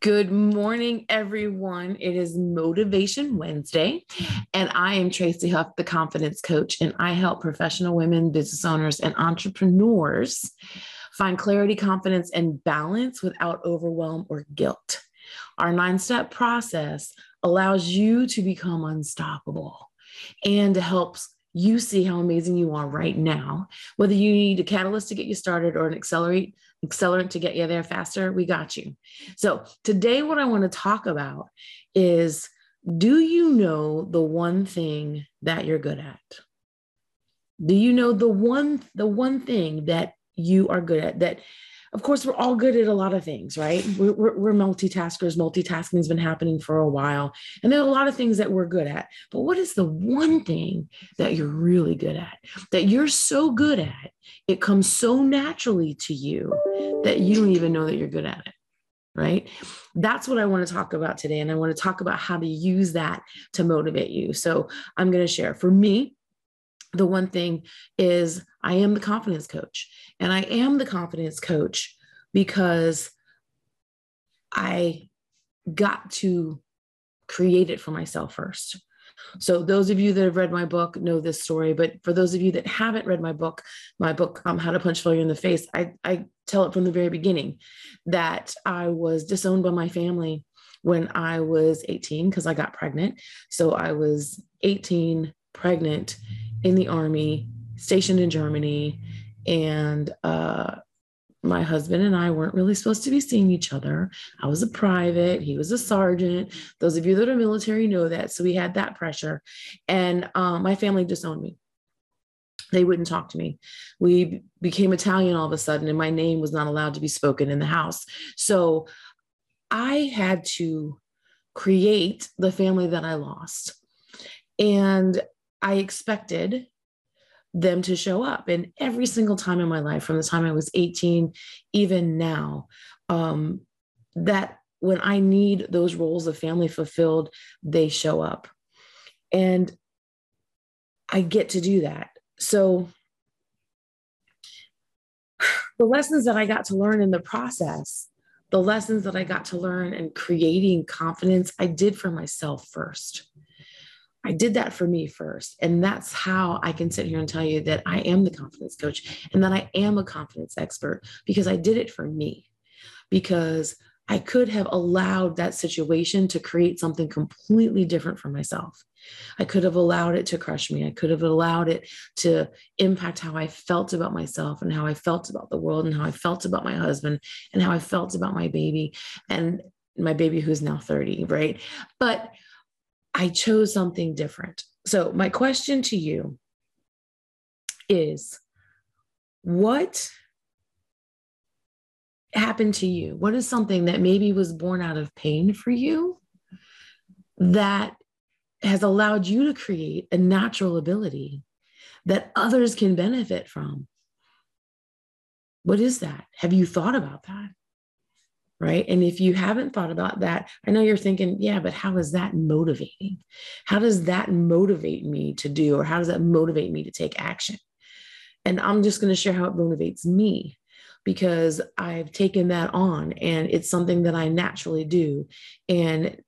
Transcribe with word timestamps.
Good 0.00 0.32
morning, 0.32 1.04
everyone. 1.10 1.98
It 2.00 2.16
is 2.16 2.34
Motivation 2.34 3.36
Wednesday, 3.36 4.06
and 4.54 4.70
I 4.74 4.94
am 4.94 5.10
Tracy 5.10 5.50
Huff, 5.50 5.76
the 5.76 5.84
confidence 5.84 6.40
coach, 6.40 6.80
and 6.80 6.94
I 6.98 7.12
help 7.12 7.42
professional 7.42 7.94
women, 7.94 8.32
business 8.32 8.64
owners, 8.64 9.00
and 9.00 9.14
entrepreneurs 9.18 10.52
find 11.12 11.36
clarity, 11.36 11.76
confidence, 11.76 12.30
and 12.30 12.64
balance 12.64 13.22
without 13.22 13.62
overwhelm 13.62 14.24
or 14.30 14.46
guilt. 14.54 15.02
Our 15.58 15.70
nine 15.70 15.98
step 15.98 16.30
process 16.30 17.12
allows 17.42 17.86
you 17.86 18.26
to 18.28 18.40
become 18.40 18.86
unstoppable 18.86 19.90
and 20.46 20.74
helps 20.76 21.28
you 21.52 21.78
see 21.78 22.04
how 22.04 22.20
amazing 22.20 22.56
you 22.56 22.74
are 22.74 22.86
right 22.86 23.16
now. 23.16 23.68
Whether 23.96 24.14
you 24.14 24.32
need 24.32 24.60
a 24.60 24.64
catalyst 24.64 25.08
to 25.08 25.14
get 25.14 25.26
you 25.26 25.34
started 25.34 25.76
or 25.76 25.86
an 25.86 25.94
accelerate 25.94 26.54
accelerant 26.84 27.30
to 27.30 27.38
get 27.38 27.56
you 27.56 27.66
there 27.66 27.82
faster, 27.82 28.32
we 28.32 28.46
got 28.46 28.76
you. 28.76 28.96
So, 29.36 29.64
today 29.84 30.22
what 30.22 30.38
I 30.38 30.46
want 30.46 30.62
to 30.62 30.68
talk 30.68 31.06
about 31.06 31.48
is 31.94 32.48
do 32.96 33.18
you 33.18 33.52
know 33.52 34.02
the 34.02 34.22
one 34.22 34.64
thing 34.64 35.26
that 35.42 35.66
you're 35.66 35.78
good 35.78 35.98
at? 35.98 36.20
Do 37.64 37.74
you 37.74 37.92
know 37.92 38.12
the 38.12 38.28
one 38.28 38.82
the 38.94 39.06
one 39.06 39.40
thing 39.40 39.86
that 39.86 40.14
you 40.36 40.68
are 40.68 40.80
good 40.80 41.04
at 41.04 41.18
that 41.20 41.40
of 41.92 42.02
course, 42.02 42.24
we're 42.24 42.34
all 42.34 42.54
good 42.54 42.76
at 42.76 42.86
a 42.86 42.94
lot 42.94 43.14
of 43.14 43.24
things, 43.24 43.58
right? 43.58 43.84
We're, 43.98 44.12
we're, 44.12 44.38
we're, 44.38 44.52
multitaskers. 44.52 45.36
Multitasking 45.36 45.96
has 45.96 46.06
been 46.06 46.18
happening 46.18 46.60
for 46.60 46.78
a 46.78 46.88
while. 46.88 47.32
And 47.62 47.72
there 47.72 47.80
are 47.80 47.86
a 47.86 47.90
lot 47.90 48.06
of 48.06 48.14
things 48.14 48.36
that 48.36 48.52
we're 48.52 48.66
good 48.66 48.86
at. 48.86 49.08
But 49.32 49.40
what 49.40 49.58
is 49.58 49.74
the 49.74 49.84
one 49.84 50.44
thing 50.44 50.88
that 51.18 51.34
you're 51.34 51.48
really 51.48 51.96
good 51.96 52.14
at, 52.14 52.38
that 52.70 52.84
you're 52.84 53.08
so 53.08 53.50
good 53.50 53.80
at, 53.80 54.12
it 54.46 54.60
comes 54.60 54.88
so 54.88 55.22
naturally 55.22 55.94
to 56.02 56.14
you 56.14 56.52
that 57.04 57.20
you 57.20 57.34
don't 57.34 57.56
even 57.56 57.72
know 57.72 57.86
that 57.86 57.96
you're 57.96 58.08
good 58.08 58.26
at 58.26 58.46
it? 58.46 58.54
Right. 59.16 59.48
That's 59.96 60.28
what 60.28 60.38
I 60.38 60.46
want 60.46 60.66
to 60.66 60.72
talk 60.72 60.92
about 60.92 61.18
today. 61.18 61.40
And 61.40 61.50
I 61.50 61.56
want 61.56 61.76
to 61.76 61.82
talk 61.82 62.00
about 62.00 62.20
how 62.20 62.38
to 62.38 62.46
use 62.46 62.92
that 62.92 63.22
to 63.54 63.64
motivate 63.64 64.10
you. 64.10 64.32
So 64.32 64.68
I'm 64.96 65.10
going 65.10 65.26
to 65.26 65.32
share 65.32 65.54
for 65.54 65.70
me, 65.70 66.14
the 66.92 67.06
one 67.06 67.28
thing 67.28 67.62
is 67.98 68.44
I 68.62 68.74
am 68.74 68.94
the 68.94 69.00
confidence 69.00 69.46
coach. 69.46 69.88
And 70.18 70.32
I 70.32 70.40
am 70.42 70.78
the 70.78 70.86
confidence 70.86 71.40
coach 71.40 71.96
because 72.32 73.10
I 74.52 75.08
got 75.72 76.10
to 76.10 76.60
create 77.28 77.70
it 77.70 77.80
for 77.80 77.92
myself 77.92 78.34
first. 78.34 78.80
So 79.38 79.62
those 79.62 79.90
of 79.90 80.00
you 80.00 80.12
that 80.14 80.24
have 80.24 80.36
read 80.36 80.50
my 80.50 80.64
book 80.64 80.96
know 80.96 81.20
this 81.20 81.42
story, 81.42 81.74
but 81.74 82.02
for 82.02 82.12
those 82.12 82.34
of 82.34 82.40
you 82.40 82.52
that 82.52 82.66
haven't 82.66 83.06
read 83.06 83.20
my 83.20 83.32
book, 83.32 83.62
my 83.98 84.12
book, 84.12 84.42
um, 84.44 84.58
How 84.58 84.72
to 84.72 84.80
Punch 84.80 85.02
Failure 85.02 85.20
in 85.20 85.28
the 85.28 85.34
Face, 85.34 85.66
I, 85.74 85.92
I 86.02 86.24
tell 86.46 86.64
it 86.64 86.72
from 86.72 86.84
the 86.84 86.92
very 86.92 87.10
beginning 87.10 87.58
that 88.06 88.54
I 88.64 88.88
was 88.88 89.24
disowned 89.24 89.62
by 89.62 89.70
my 89.70 89.88
family 89.88 90.42
when 90.82 91.10
I 91.14 91.40
was 91.40 91.84
18 91.88 92.30
because 92.30 92.46
I 92.46 92.54
got 92.54 92.72
pregnant. 92.72 93.20
So 93.50 93.72
I 93.72 93.92
was 93.92 94.42
18, 94.62 95.32
pregnant, 95.52 96.16
in 96.62 96.74
the 96.74 96.88
army, 96.88 97.48
stationed 97.76 98.20
in 98.20 98.30
Germany, 98.30 99.00
and 99.46 100.10
uh, 100.22 100.76
my 101.42 101.62
husband 101.62 102.02
and 102.02 102.14
I 102.14 102.30
weren't 102.30 102.54
really 102.54 102.74
supposed 102.74 103.04
to 103.04 103.10
be 103.10 103.20
seeing 103.20 103.50
each 103.50 103.72
other. 103.72 104.10
I 104.42 104.46
was 104.46 104.62
a 104.62 104.66
private, 104.66 105.42
he 105.42 105.56
was 105.56 105.72
a 105.72 105.78
sergeant. 105.78 106.52
Those 106.80 106.96
of 106.96 107.06
you 107.06 107.14
that 107.16 107.28
are 107.28 107.36
military 107.36 107.86
know 107.86 108.08
that. 108.08 108.30
So 108.30 108.44
we 108.44 108.54
had 108.54 108.74
that 108.74 108.96
pressure. 108.96 109.42
And 109.88 110.28
um, 110.34 110.62
my 110.62 110.74
family 110.74 111.04
disowned 111.04 111.40
me. 111.40 111.56
They 112.72 112.84
wouldn't 112.84 113.08
talk 113.08 113.30
to 113.30 113.38
me. 113.38 113.58
We 113.98 114.42
became 114.60 114.92
Italian 114.92 115.34
all 115.34 115.46
of 115.46 115.52
a 115.52 115.58
sudden, 115.58 115.88
and 115.88 115.98
my 115.98 116.10
name 116.10 116.40
was 116.40 116.52
not 116.52 116.66
allowed 116.66 116.94
to 116.94 117.00
be 117.00 117.08
spoken 117.08 117.50
in 117.50 117.58
the 117.58 117.66
house. 117.66 118.04
So 118.36 118.86
I 119.70 120.12
had 120.14 120.44
to 120.56 120.98
create 121.54 122.28
the 122.38 122.52
family 122.52 122.88
that 122.88 123.04
I 123.04 123.14
lost. 123.14 123.74
And 124.58 125.20
I 125.62 125.74
expected 125.74 126.66
them 127.52 127.82
to 127.82 127.96
show 127.96 128.22
up. 128.22 128.48
And 128.48 128.72
every 128.78 129.06
single 129.06 129.36
time 129.36 129.60
in 129.60 129.68
my 129.68 129.80
life, 129.80 130.04
from 130.04 130.16
the 130.16 130.22
time 130.22 130.46
I 130.46 130.52
was 130.52 130.70
18, 130.74 131.32
even 131.72 132.16
now, 132.16 132.68
um, 133.08 133.62
that 134.14 134.58
when 134.80 135.00
I 135.02 135.20
need 135.20 135.66
those 135.68 135.94
roles 135.94 136.26
of 136.26 136.38
family 136.38 136.68
fulfilled, 136.68 137.30
they 137.62 137.88
show 137.88 138.20
up. 138.20 138.48
And 139.32 139.70
I 141.12 141.22
get 141.22 141.50
to 141.50 141.60
do 141.60 141.82
that. 141.82 142.10
So 142.38 142.88
the 145.78 145.84
lessons 145.84 146.24
that 146.24 146.36
I 146.36 146.46
got 146.46 146.66
to 146.66 146.76
learn 146.76 147.02
in 147.02 147.10
the 147.10 147.20
process, 147.20 148.08
the 148.50 148.62
lessons 148.62 149.04
that 149.04 149.16
I 149.16 149.24
got 149.24 149.46
to 149.46 149.58
learn 149.58 149.92
in 149.92 150.10
creating 150.10 150.86
confidence, 150.86 151.52
I 151.58 151.66
did 151.66 151.98
for 151.98 152.10
myself 152.10 152.68
first. 152.72 153.26
I 154.24 154.32
did 154.32 154.54
that 154.54 154.72
for 154.72 154.86
me 154.86 155.06
first. 155.06 155.56
And 155.60 155.82
that's 155.82 156.12
how 156.12 156.60
I 156.62 156.72
can 156.72 156.90
sit 156.90 157.06
here 157.06 157.18
and 157.18 157.28
tell 157.28 157.44
you 157.44 157.60
that 157.62 157.82
I 157.86 158.00
am 158.00 158.24
the 158.24 158.30
confidence 158.30 158.76
coach 158.76 159.28
and 159.32 159.42
that 159.42 159.52
I 159.52 159.70
am 159.74 159.98
a 159.98 160.04
confidence 160.04 160.54
expert 160.58 161.02
because 161.24 161.46
I 161.46 161.56
did 161.56 161.76
it 161.76 161.90
for 161.90 162.06
me. 162.06 162.46
Because 163.10 163.76
I 164.08 164.18
could 164.18 164.48
have 164.48 164.66
allowed 164.72 165.36
that 165.36 165.54
situation 165.54 166.26
to 166.28 166.40
create 166.40 166.80
something 166.80 167.08
completely 167.08 167.84
different 167.84 168.18
for 168.18 168.28
myself. 168.28 168.84
I 169.38 169.44
could 169.44 169.62
have 169.62 169.76
allowed 169.76 170.16
it 170.16 170.26
to 170.26 170.38
crush 170.38 170.68
me. 170.68 170.84
I 170.84 170.90
could 170.90 171.10
have 171.10 171.22
allowed 171.22 171.68
it 171.68 171.88
to 172.16 172.50
impact 172.78 173.20
how 173.20 173.36
I 173.36 173.46
felt 173.46 173.92
about 173.92 174.12
myself 174.12 174.62
and 174.62 174.72
how 174.72 174.84
I 174.84 174.94
felt 174.94 175.30
about 175.30 175.48
the 175.48 175.58
world 175.58 175.86
and 175.86 175.94
how 175.94 176.04
I 176.04 176.10
felt 176.10 176.44
about 176.44 176.64
my 176.64 176.74
husband 176.74 177.20
and 177.52 177.62
how 177.62 177.70
I 177.70 177.78
felt 177.78 178.16
about 178.16 178.34
my 178.34 178.48
baby 178.48 178.94
and 179.28 179.62
my 179.96 180.12
baby 180.12 180.40
who's 180.40 180.60
now 180.60 180.78
30, 180.78 181.26
right? 181.26 181.60
But 182.00 182.32
I 183.14 183.28
chose 183.28 183.72
something 183.72 184.14
different. 184.14 184.64
So, 184.86 185.12
my 185.12 185.28
question 185.28 185.82
to 185.82 185.96
you 185.96 186.38
is 187.88 188.38
what 189.42 190.10
happened 192.32 192.74
to 192.74 192.86
you? 192.86 193.16
What 193.16 193.34
is 193.34 193.48
something 193.48 193.86
that 193.86 194.00
maybe 194.00 194.32
was 194.32 194.52
born 194.52 194.80
out 194.80 194.96
of 194.96 195.14
pain 195.14 195.52
for 195.52 195.70
you 195.70 196.18
that 197.38 197.96
has 198.62 198.82
allowed 198.82 199.26
you 199.26 199.46
to 199.46 199.54
create 199.54 200.06
a 200.12 200.18
natural 200.18 200.76
ability 200.76 201.42
that 202.06 202.30
others 202.36 202.74
can 202.74 202.94
benefit 202.94 203.48
from? 203.48 203.86
What 205.62 205.80
is 205.80 205.98
that? 205.98 206.24
Have 206.36 206.52
you 206.52 206.64
thought 206.64 206.94
about 206.94 207.24
that? 207.24 207.50
Right? 208.60 208.84
And 208.88 209.02
if 209.02 209.20
you 209.20 209.32
haven't 209.32 209.72
thought 209.72 209.90
about 209.90 210.20
that, 210.20 210.50
I 210.66 210.70
know 210.70 210.82
you're 210.82 210.96
thinking, 210.96 211.36
yeah, 211.40 211.60
but 211.60 211.72
how 211.72 211.96
is 211.96 212.12
that 212.12 212.34
motivating? 212.34 213.18
How 213.64 213.78
does 213.78 214.04
that 214.04 214.30
motivate 214.30 215.04
me 215.04 215.34
to 215.34 215.48
do, 215.48 215.76
or 215.76 215.84
how 215.84 215.98
does 215.98 216.08
that 216.08 216.20
motivate 216.20 216.70
me 216.70 216.84
to 216.84 216.90
take 216.90 217.20
action? 217.20 217.56
And 218.44 218.60
I'm 218.60 218.82
just 218.82 219.00
going 219.00 219.10
to 219.10 219.16
share 219.16 219.32
how 219.32 219.46
it 219.46 219.56
motivates 219.56 220.04
me 220.04 220.58
because 221.04 221.60
I've 221.78 222.12
taken 222.12 222.48
that 222.48 222.74
on 222.74 223.12
and 223.14 223.48
it's 223.50 223.70
something 223.70 224.02
that 224.02 224.14
I 224.14 224.28
naturally 224.28 224.84
do. 224.84 225.28
And 225.68 226.20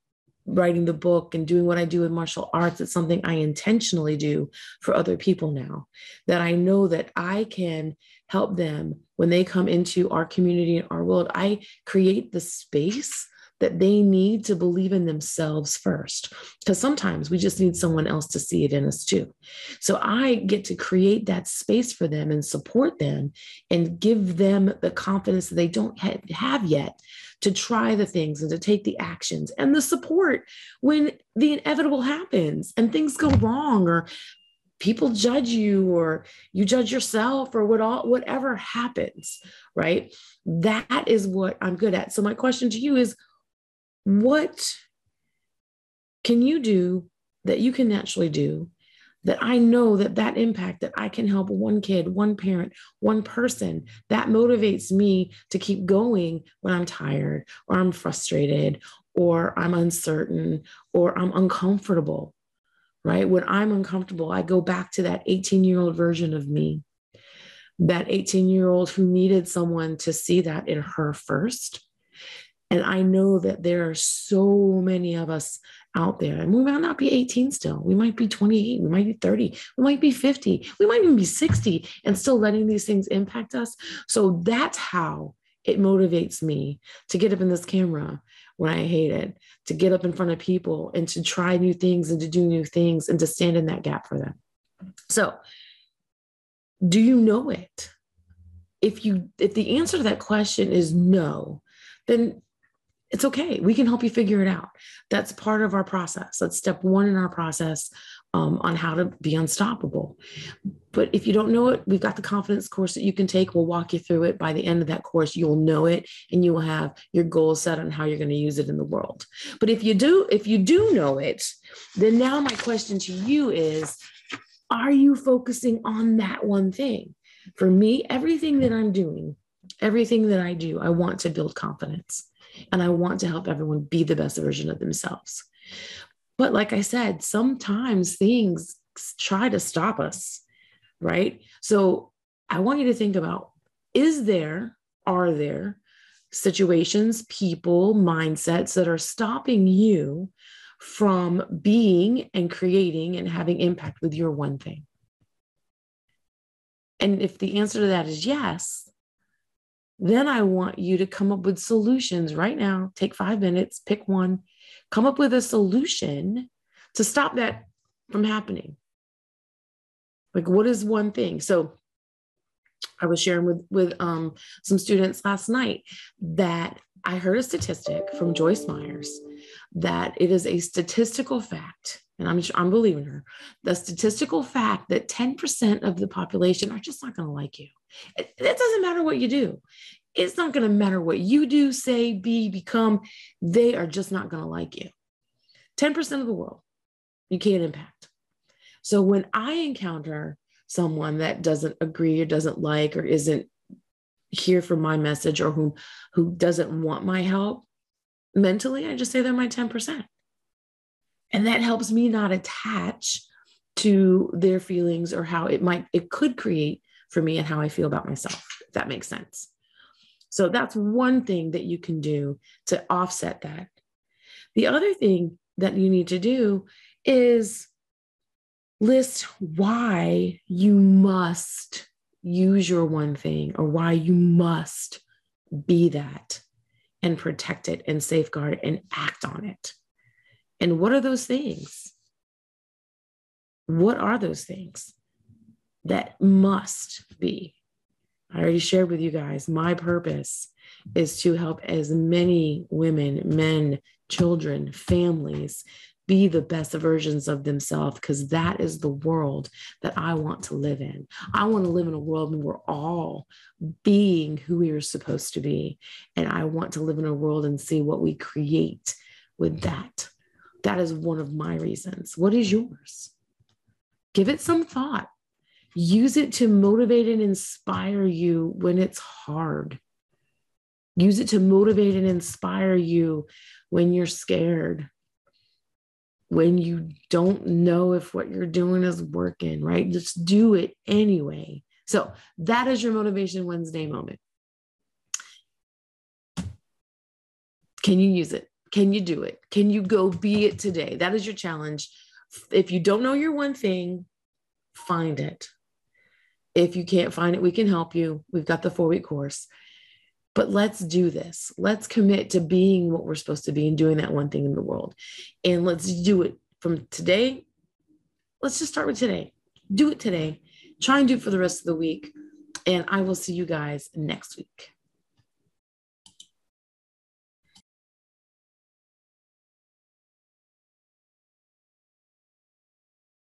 writing 0.47 0.84
the 0.84 0.92
book 0.92 1.34
and 1.34 1.47
doing 1.47 1.66
what 1.66 1.78
I 1.78 1.84
do 1.84 2.04
in 2.04 2.12
martial 2.12 2.50
arts, 2.53 2.80
it's 2.80 2.92
something 2.92 3.20
I 3.25 3.34
intentionally 3.34 4.16
do 4.16 4.50
for 4.80 4.94
other 4.94 5.16
people 5.16 5.53
now. 5.53 5.86
That 6.26 6.41
I 6.41 6.53
know 6.53 6.88
that 6.88 7.10
I 7.16 7.44
can 7.44 7.97
help 8.26 8.56
them 8.56 9.00
when 9.16 9.31
they 9.31 9.44
come 9.44 9.69
into 9.69 10.10
our 10.10 10.25
community 10.25 10.78
and 10.78 10.88
our 10.91 11.04
world. 11.04 11.31
I 11.34 11.60
create 11.86 12.32
the 12.32 12.41
space 12.41 13.28
that 13.62 13.78
they 13.78 14.03
need 14.03 14.45
to 14.45 14.56
believe 14.56 14.93
in 14.93 15.06
themselves 15.06 15.77
first. 15.77 16.33
Because 16.59 16.78
sometimes 16.78 17.31
we 17.31 17.39
just 17.39 17.61
need 17.61 17.77
someone 17.77 18.09
else 18.09 18.27
to 18.28 18.41
see 18.41 18.65
it 18.65 18.73
in 18.73 18.84
us 18.84 19.05
too. 19.05 19.33
So 19.78 20.00
I 20.03 20.34
get 20.34 20.65
to 20.67 20.75
create 20.75 21.27
that 21.27 21.47
space 21.47 21.93
for 21.93 22.09
them 22.09 22.33
and 22.33 22.45
support 22.45 22.99
them 22.99 23.32
and 23.70 24.00
give 24.00 24.37
them 24.37 24.75
the 24.81 24.91
confidence 24.91 25.49
that 25.49 25.55
they 25.55 25.69
don't 25.69 25.97
have 26.00 26.64
yet 26.64 27.00
to 27.43 27.53
try 27.53 27.94
the 27.94 28.06
things 28.06 28.43
and 28.43 28.50
to 28.50 28.59
take 28.59 28.82
the 28.82 28.99
actions 28.99 29.53
and 29.53 29.75
the 29.75 29.82
support 29.82 30.44
when 30.81 31.12
the 31.37 31.53
inevitable 31.53 32.03
happens 32.03 32.73
and 32.76 32.91
things 32.91 33.17
go 33.17 33.31
wrong 33.31 33.88
or 33.88 34.06
people 34.81 35.11
judge 35.11 35.49
you 35.49 35.94
or 35.94 36.25
you 36.53 36.65
judge 36.65 36.91
yourself 36.91 37.55
or 37.55 37.65
what 37.65 37.81
all 37.81 38.08
whatever 38.08 38.56
happens 38.56 39.41
right 39.76 40.12
that 40.44 41.05
is 41.06 41.26
what 41.26 41.56
i'm 41.61 41.76
good 41.76 41.94
at 41.94 42.12
so 42.12 42.20
my 42.20 42.35
question 42.35 42.69
to 42.69 42.79
you 42.79 42.97
is 42.97 43.17
what 44.04 44.75
can 46.25 46.43
you 46.43 46.60
do 46.60 47.06
that 47.44 47.58
you 47.58 47.72
can 47.72 47.88
naturally 47.88 48.28
do 48.28 48.70
that 49.25 49.38
I 49.40 49.58
know 49.58 49.96
that 49.96 50.16
that 50.16 50.37
impact 50.37 50.81
that 50.81 50.93
I 50.96 51.08
can 51.08 51.28
help 51.28 51.49
one 51.49 51.81
kid, 51.81 52.08
one 52.08 52.37
parent, 52.37 52.72
one 53.00 53.22
person, 53.22 53.87
that 54.08 54.28
motivates 54.28 54.90
me 54.90 55.32
to 55.50 55.58
keep 55.58 55.87
going 55.87 56.43
when 56.60 56.75
I'm 56.75 56.87
tired 56.87 57.46
or 57.69 57.78
I'm 57.78 57.93
frustrated 57.93 58.82
or 59.14 59.56
I'm 59.58 59.75
uncertain 59.75 60.64
or 60.93 61.16
I'm 61.16 61.32
uncomfortable, 61.37 62.34
right? 63.05 63.28
When 63.28 63.44
I'm 63.46 63.70
uncomfortable, 63.70 64.32
I 64.32 64.43
go 64.43 64.60
back 64.60 64.93
to 64.93 65.02
that 65.02 65.22
18 65.26 65.62
year 65.62 65.81
old 65.81 65.94
version 65.94 66.34
of 66.34 66.48
me, 66.48 66.82
that 67.78 68.06
18 68.08 68.48
year 68.48 68.69
old 68.69 68.90
who 68.90 69.05
needed 69.05 69.46
someone 69.46 69.98
to 69.98 70.12
see 70.12 70.40
that 70.43 70.69
in 70.69 70.82
her 70.82 71.12
first 71.12 71.87
And 72.72 72.82
I 72.82 73.02
know 73.02 73.38
that 73.38 73.62
there 73.62 73.90
are 73.90 73.94
so 73.94 74.80
many 74.82 75.14
of 75.14 75.28
us 75.28 75.60
out 75.94 76.19
there, 76.20 76.38
and 76.38 76.54
we 76.54 76.62
might 76.62 76.80
not 76.80 76.96
be 76.96 77.12
18 77.12 77.50
still. 77.50 77.82
We 77.84 77.94
might 77.94 78.16
be 78.16 78.26
28, 78.26 78.80
we 78.80 78.88
might 78.88 79.04
be 79.04 79.12
30, 79.12 79.58
we 79.76 79.84
might 79.84 80.00
be 80.00 80.10
50, 80.10 80.70
we 80.80 80.86
might 80.86 81.02
even 81.02 81.14
be 81.14 81.26
60, 81.26 81.86
and 82.06 82.19
still 82.19 82.38
letting 82.38 82.66
these 82.66 82.86
things 82.86 83.08
impact 83.08 83.54
us. 83.54 83.76
So 84.08 84.40
that's 84.42 84.78
how 84.78 85.34
it 85.64 85.78
motivates 85.78 86.42
me 86.42 86.80
to 87.10 87.19
get 87.19 87.34
up 87.34 87.42
in 87.42 87.50
this 87.50 87.66
camera 87.66 88.22
when 88.56 88.72
I 88.72 88.86
hate 88.86 89.12
it, 89.12 89.36
to 89.66 89.74
get 89.74 89.92
up 89.92 90.06
in 90.06 90.14
front 90.14 90.32
of 90.32 90.38
people 90.38 90.92
and 90.94 91.06
to 91.08 91.22
try 91.22 91.58
new 91.58 91.74
things 91.74 92.10
and 92.10 92.22
to 92.22 92.28
do 92.28 92.40
new 92.40 92.64
things 92.64 93.10
and 93.10 93.20
to 93.20 93.26
stand 93.26 93.58
in 93.58 93.66
that 93.66 93.82
gap 93.82 94.06
for 94.06 94.19
them. 94.19 94.36
So, 95.10 95.34
do 96.88 96.98
you 96.98 97.20
know 97.20 97.50
it? 97.50 97.90
If 98.80 99.04
you 99.04 99.28
if 99.38 99.52
the 99.52 99.76
answer 99.76 99.98
to 99.98 100.04
that 100.04 100.20
question 100.20 100.72
is 100.72 100.94
no, 100.94 101.60
then 102.06 102.40
it's 103.12 103.26
okay. 103.26 103.61
We 103.61 103.75
can 103.75 103.87
help 103.87 104.03
you 104.03 104.09
figure 104.09 104.41
it 104.41 104.49
out. 104.49 104.70
That's 105.11 105.32
part 105.32 105.61
of 105.61 105.75
our 105.75 105.85
process. 105.85 106.38
That's 106.38 106.56
step 106.56 106.82
one 106.82 107.06
in 107.06 107.17
our 107.17 107.29
process 107.29 107.91
um, 108.32 108.59
on 108.62 108.75
how 108.75 108.94
to 108.94 109.06
be 109.20 109.35
unstoppable. 109.35 110.17
But 110.93 111.11
if 111.12 111.26
you 111.26 111.35
don't 111.35 111.53
know 111.53 111.69
it, 111.69 111.82
we've 111.87 112.00
got 112.00 112.17
the 112.17 112.23
confidence 112.23 112.69
course 112.69 112.94
that 112.94 113.03
you 113.03 113.12
can 113.12 113.26
take. 113.26 113.55
We'll 113.55 113.67
walk 113.67 113.93
you 113.93 113.99
through 113.99 114.25
it. 114.25 114.38
By 114.38 114.55
the 114.55 114.64
end 114.64 114.81
of 114.81 114.88
that 114.88 115.03
course, 115.03 115.37
you'll 115.37 115.56
know 115.56 115.85
it 115.85 116.09
and 116.31 116.43
you 116.43 116.55
will 116.55 116.62
have 116.62 116.94
your 117.12 117.25
goals 117.25 117.61
set 117.61 117.79
on 117.79 117.91
how 117.91 118.05
you're 118.05 118.19
going 118.19 118.31
to 118.31 118.35
use 118.35 118.59
it 118.59 118.70
in 118.70 118.79
the 118.79 118.85
world. 118.85 119.26
But 119.61 119.69
if 119.69 119.85
you 119.85 119.93
do, 119.93 120.26
if 120.31 120.47
you 120.47 120.56
do 120.56 120.93
know 120.93 121.19
it, 121.19 121.47
then 121.97 122.19
now 122.19 122.41
my 122.41 122.55
question 122.55 122.99
to 123.00 123.12
you 123.12 123.50
is 123.50 123.99
are 124.70 124.93
you 124.93 125.17
focusing 125.17 125.82
on 125.85 126.17
that 126.17 126.44
one 126.44 126.73
thing? 126.73 127.15
For 127.56 127.70
me, 127.70 128.06
everything 128.08 128.61
that 128.61 128.73
I'm 128.73 128.93
doing, 128.93 129.37
everything 129.82 130.29
that 130.29 130.41
I 130.41 130.55
do, 130.55 130.81
I 130.81 130.88
want 130.88 131.20
to 131.20 131.31
build 131.31 131.55
confidence 131.55 132.26
and 132.70 132.82
I 132.82 132.88
want 132.88 133.20
to 133.20 133.28
help 133.28 133.49
everyone 133.49 133.81
be 133.81 134.04
the 134.04 134.16
best 134.16 134.37
version 134.37 134.70
of 134.70 134.78
themselves. 134.78 135.44
But 136.38 136.52
like 136.52 136.72
I 136.72 136.81
said, 136.81 137.22
sometimes 137.22 138.16
things 138.16 138.76
try 139.19 139.49
to 139.49 139.60
stop 139.60 140.00
us, 140.00 140.40
right? 141.00 141.40
So 141.60 142.12
I 142.49 142.60
want 142.60 142.81
you 142.81 142.87
to 142.87 142.94
think 142.94 143.16
about 143.16 143.50
is 143.94 144.25
there, 144.25 144.76
are 145.06 145.32
there 145.32 145.78
situations, 146.31 147.25
people, 147.28 147.94
mindsets 147.94 148.75
that 148.75 148.88
are 148.88 148.98
stopping 148.98 149.66
you 149.66 150.31
from 150.78 151.44
being 151.62 152.31
and 152.34 152.50
creating 152.50 153.16
and 153.16 153.28
having 153.28 153.60
impact 153.60 154.00
with 154.02 154.14
your 154.14 154.31
one 154.31 154.58
thing? 154.58 154.87
And 156.98 157.20
if 157.20 157.38
the 157.38 157.58
answer 157.58 157.81
to 157.81 157.87
that 157.88 158.06
is 158.06 158.25
yes, 158.25 158.88
then 160.02 160.26
I 160.26 160.43
want 160.43 160.78
you 160.78 160.99
to 160.99 161.06
come 161.06 161.31
up 161.31 161.40
with 161.40 161.58
solutions 161.58 162.34
right 162.34 162.56
now. 162.56 162.93
Take 162.96 163.14
five 163.14 163.40
minutes, 163.40 163.81
pick 163.81 164.08
one, 164.08 164.40
come 164.90 165.06
up 165.06 165.19
with 165.19 165.32
a 165.32 165.40
solution 165.40 166.50
to 166.94 167.04
stop 167.04 167.37
that 167.37 167.64
from 168.10 168.25
happening. 168.25 168.76
Like, 170.34 170.49
what 170.49 170.66
is 170.66 170.84
one 170.84 171.12
thing? 171.12 171.40
So, 171.40 171.75
I 173.00 173.06
was 173.06 173.20
sharing 173.20 173.44
with 173.44 173.64
with 173.70 173.94
um, 174.00 174.34
some 174.62 174.78
students 174.78 175.25
last 175.25 175.49
night 175.49 175.82
that 176.20 176.78
I 177.05 177.16
heard 177.16 177.38
a 177.38 177.43
statistic 177.43 178.14
from 178.16 178.34
Joyce 178.34 178.66
Myers 178.66 179.20
that 179.75 180.14
it 180.20 180.31
is 180.31 180.46
a 180.46 180.58
statistical 180.58 181.40
fact, 181.40 182.02
and 182.26 182.30
I'm 182.30 182.42
I'm 182.54 182.70
believing 182.70 183.04
her. 183.04 183.24
The 183.64 183.74
statistical 183.74 184.42
fact 184.42 184.88
that 184.88 185.08
10% 185.08 185.82
of 185.82 185.96
the 185.96 186.08
population 186.08 186.70
are 186.72 186.78
just 186.78 187.02
not 187.02 187.16
going 187.16 187.26
to 187.26 187.32
like 187.32 187.58
you. 187.58 187.69
It, 188.16 188.32
it 188.38 188.56
doesn't 188.58 188.82
matter 188.82 189.02
what 189.02 189.19
you 189.19 189.28
do. 189.28 189.60
It's 190.14 190.36
not 190.36 190.52
going 190.52 190.62
to 190.62 190.69
matter 190.69 191.00
what 191.00 191.19
you 191.19 191.46
do, 191.46 191.72
say, 191.72 192.12
be, 192.12 192.50
become. 192.50 193.00
They 193.40 193.74
are 193.74 193.86
just 193.86 194.12
not 194.12 194.28
going 194.28 194.42
to 194.42 194.48
like 194.48 194.76
you. 194.76 194.90
10% 195.78 196.20
of 196.20 196.26
the 196.26 196.32
world 196.32 196.60
you 197.30 197.38
can't 197.38 197.62
impact. 197.62 198.08
So 198.82 199.00
when 199.00 199.26
I 199.32 199.52
encounter 199.52 200.36
someone 200.66 201.19
that 201.19 201.42
doesn't 201.42 201.76
agree 201.80 202.20
or 202.20 202.26
doesn't 202.26 202.60
like 202.60 202.96
or 202.96 203.02
isn't 203.02 203.46
here 204.30 204.62
for 204.62 204.76
my 204.76 204.96
message 204.96 205.40
or 205.40 205.50
who 205.50 205.74
who 206.14 206.32
doesn't 206.34 206.82
want 206.82 207.04
my 207.04 207.20
help 207.20 207.64
mentally 208.34 208.86
i 208.86 208.96
just 208.96 209.12
say 209.12 209.20
they're 209.20 209.34
my 209.34 209.46
10% 209.46 210.04
and 211.32 211.46
that 211.46 211.61
helps 211.61 211.90
me 211.90 212.08
not 212.08 212.32
attach 212.32 213.23
to 213.76 214.31
their 214.34 214.61
feelings 214.61 215.12
or 215.12 215.25
how 215.25 215.46
it 215.46 215.62
might 215.62 215.87
it 215.93 216.11
could 216.11 216.37
create 216.37 216.82
for 217.08 217.23
me 217.23 217.38
and 217.38 217.46
how 217.46 217.61
i 217.61 217.69
feel 217.69 217.87
about 217.87 218.08
myself 218.08 218.61
if 218.67 218.73
that 218.73 218.88
makes 218.88 219.06
sense 219.06 219.49
so 220.29 220.49
that's 220.49 220.75
one 220.75 221.25
thing 221.25 221.50
that 221.52 221.64
you 221.64 221.79
can 221.79 222.00
do 222.00 222.38
to 222.67 222.84
offset 222.90 223.40
that 223.43 223.69
the 224.55 224.67
other 224.67 224.94
thing 224.94 225.38
that 225.58 225.75
you 225.75 225.88
need 225.88 226.08
to 226.08 226.19
do 226.19 226.67
is 227.05 227.69
list 228.81 229.23
why 229.38 230.40
you 230.46 230.75
must 230.75 231.88
use 232.23 232.69
your 232.69 232.84
one 232.84 233.14
thing 233.14 233.55
or 233.56 233.64
why 233.64 233.93
you 233.93 234.12
must 234.12 235.00
be 235.67 235.88
that 235.90 236.40
and 237.02 237.19
protect 237.19 237.69
it 237.69 237.82
and 237.87 238.02
safeguard 238.02 238.55
it 238.55 238.61
and 238.62 238.81
act 238.93 239.25
on 239.25 239.44
it. 239.44 239.73
And 240.62 240.79
what 240.79 240.93
are 240.93 241.00
those 241.00 241.26
things? 241.26 241.93
What 243.67 243.99
are 243.99 244.17
those 244.17 244.44
things 244.44 244.94
that 245.85 246.20
must 246.20 247.05
be? 247.19 247.56
I 248.32 248.38
already 248.38 248.61
shared 248.61 248.88
with 248.88 249.00
you 249.00 249.11
guys 249.11 249.49
my 249.49 249.75
purpose 249.75 250.53
is 250.94 251.20
to 251.23 251.35
help 251.35 251.61
as 251.64 251.91
many 251.91 252.64
women, 252.70 253.23
men, 253.25 253.81
children, 254.09 254.70
families 254.70 255.64
be 256.06 256.29
the 256.29 256.43
best 256.43 256.73
versions 256.73 257.26
of 257.26 257.43
themselves 257.43 257.97
because 257.97 258.29
that 258.29 258.61
is 258.61 258.79
the 258.79 258.88
world 258.88 259.49
that 259.82 259.94
I 259.97 260.15
want 260.15 260.44
to 260.44 260.55
live 260.55 260.81
in. 260.81 261.08
I 261.35 261.47
want 261.47 261.65
to 261.65 261.70
live 261.70 261.88
in 261.88 261.94
a 261.94 261.99
world 261.99 262.37
where 262.37 262.55
we're 262.55 262.73
all 262.73 263.26
being 263.82 264.37
who 264.37 264.58
we 264.58 264.70
are 264.70 264.81
supposed 264.81 265.35
to 265.35 265.41
be. 265.41 265.79
And 266.15 266.29
I 266.29 266.44
want 266.44 266.75
to 266.75 266.82
live 266.82 267.00
in 267.00 267.05
a 267.05 267.12
world 267.12 267.47
and 267.47 267.61
see 267.61 267.82
what 267.82 268.00
we 268.00 268.15
create 268.15 268.94
with 269.38 269.62
that. 269.62 270.08
That 270.62 270.79
is 270.79 270.93
one 270.93 271.19
of 271.19 271.35
my 271.35 271.56
reasons. 271.56 272.17
What 272.17 272.35
is 272.35 272.50
yours? 272.50 273.11
Give 274.14 274.29
it 274.29 274.41
some 274.41 274.64
thought. 274.64 275.09
Use 275.75 276.17
it 276.17 276.32
to 276.35 276.49
motivate 276.49 277.09
and 277.09 277.23
inspire 277.23 278.05
you 278.06 278.53
when 278.56 278.79
it's 278.79 278.99
hard. 278.99 279.81
Use 280.96 281.19
it 281.19 281.29
to 281.29 281.41
motivate 281.41 281.96
and 281.96 282.06
inspire 282.06 282.77
you 282.77 283.27
when 283.70 283.93
you're 283.93 284.06
scared 284.06 284.91
when 286.32 286.56
you 286.56 286.89
don't 287.10 287.46
know 287.46 287.93
if 287.93 288.15
what 288.15 288.31
you're 288.31 288.46
doing 288.46 288.84
is 288.84 289.03
working, 289.03 289.63
right? 289.63 289.91
Just 289.91 290.25
do 290.25 290.55
it 290.55 290.75
anyway. 290.86 291.63
So 291.86 292.10
that 292.39 292.69
is 292.69 292.82
your 292.82 292.94
Motivation 292.94 293.44
Wednesday 293.44 293.86
moment. 293.86 294.19
Can 297.82 298.01
you 298.01 298.08
use 298.08 298.32
it? 298.32 298.48
Can 298.72 298.93
you 298.93 299.02
do 299.02 299.22
it? 299.22 299.41
Can 299.50 299.70
you 299.70 299.82
go 299.82 300.10
be 300.10 300.46
it 300.46 300.58
today? 300.58 300.96
That 300.96 301.14
is 301.14 301.26
your 301.26 301.34
challenge. 301.34 301.91
If 302.50 302.72
you 302.72 302.81
don't 302.81 303.02
know 303.02 303.12
your 303.12 303.32
one 303.32 303.55
thing, 303.55 304.06
find 304.74 305.20
it. 305.20 305.48
If 306.55 306.74
you 306.74 306.84
can't 306.84 307.12
find 307.12 307.34
it, 307.34 307.43
we 307.43 307.52
can 307.52 307.69
help 307.69 307.94
you. 307.94 308.24
We've 308.32 308.46
got 308.46 308.62
the 308.62 308.70
four 308.70 308.88
week 308.88 309.05
course. 309.05 309.46
But 310.34 310.50
let's 310.50 310.79
do 310.79 311.10
this. 311.10 311.52
Let's 311.58 311.86
commit 311.86 312.31
to 312.31 312.41
being 312.41 312.91
what 312.91 313.05
we're 313.05 313.14
supposed 313.14 313.44
to 313.44 313.52
be 313.52 313.69
and 313.69 313.76
doing 313.76 313.98
that 313.98 314.12
one 314.12 314.31
thing 314.31 314.46
in 314.46 314.55
the 314.55 314.62
world. 314.62 314.94
And 315.44 315.64
let's 315.64 315.93
do 316.02 316.22
it 316.22 316.38
from 316.60 316.86
today. 316.91 317.44
Let's 318.41 318.58
just 318.58 318.72
start 318.72 318.86
with 318.86 318.98
today. 318.98 319.34
Do 319.72 319.91
it 319.91 320.00
today. 320.00 320.41
Try 320.81 321.00
and 321.00 321.08
do 321.08 321.14
it 321.14 321.22
for 321.22 321.31
the 321.31 321.38
rest 321.38 321.60
of 321.60 321.67
the 321.67 321.74
week. 321.74 322.12
And 322.67 322.86
I 322.88 323.02
will 323.02 323.14
see 323.14 323.34
you 323.34 323.44
guys 323.44 323.91
next 323.94 324.38
week. 324.38 324.70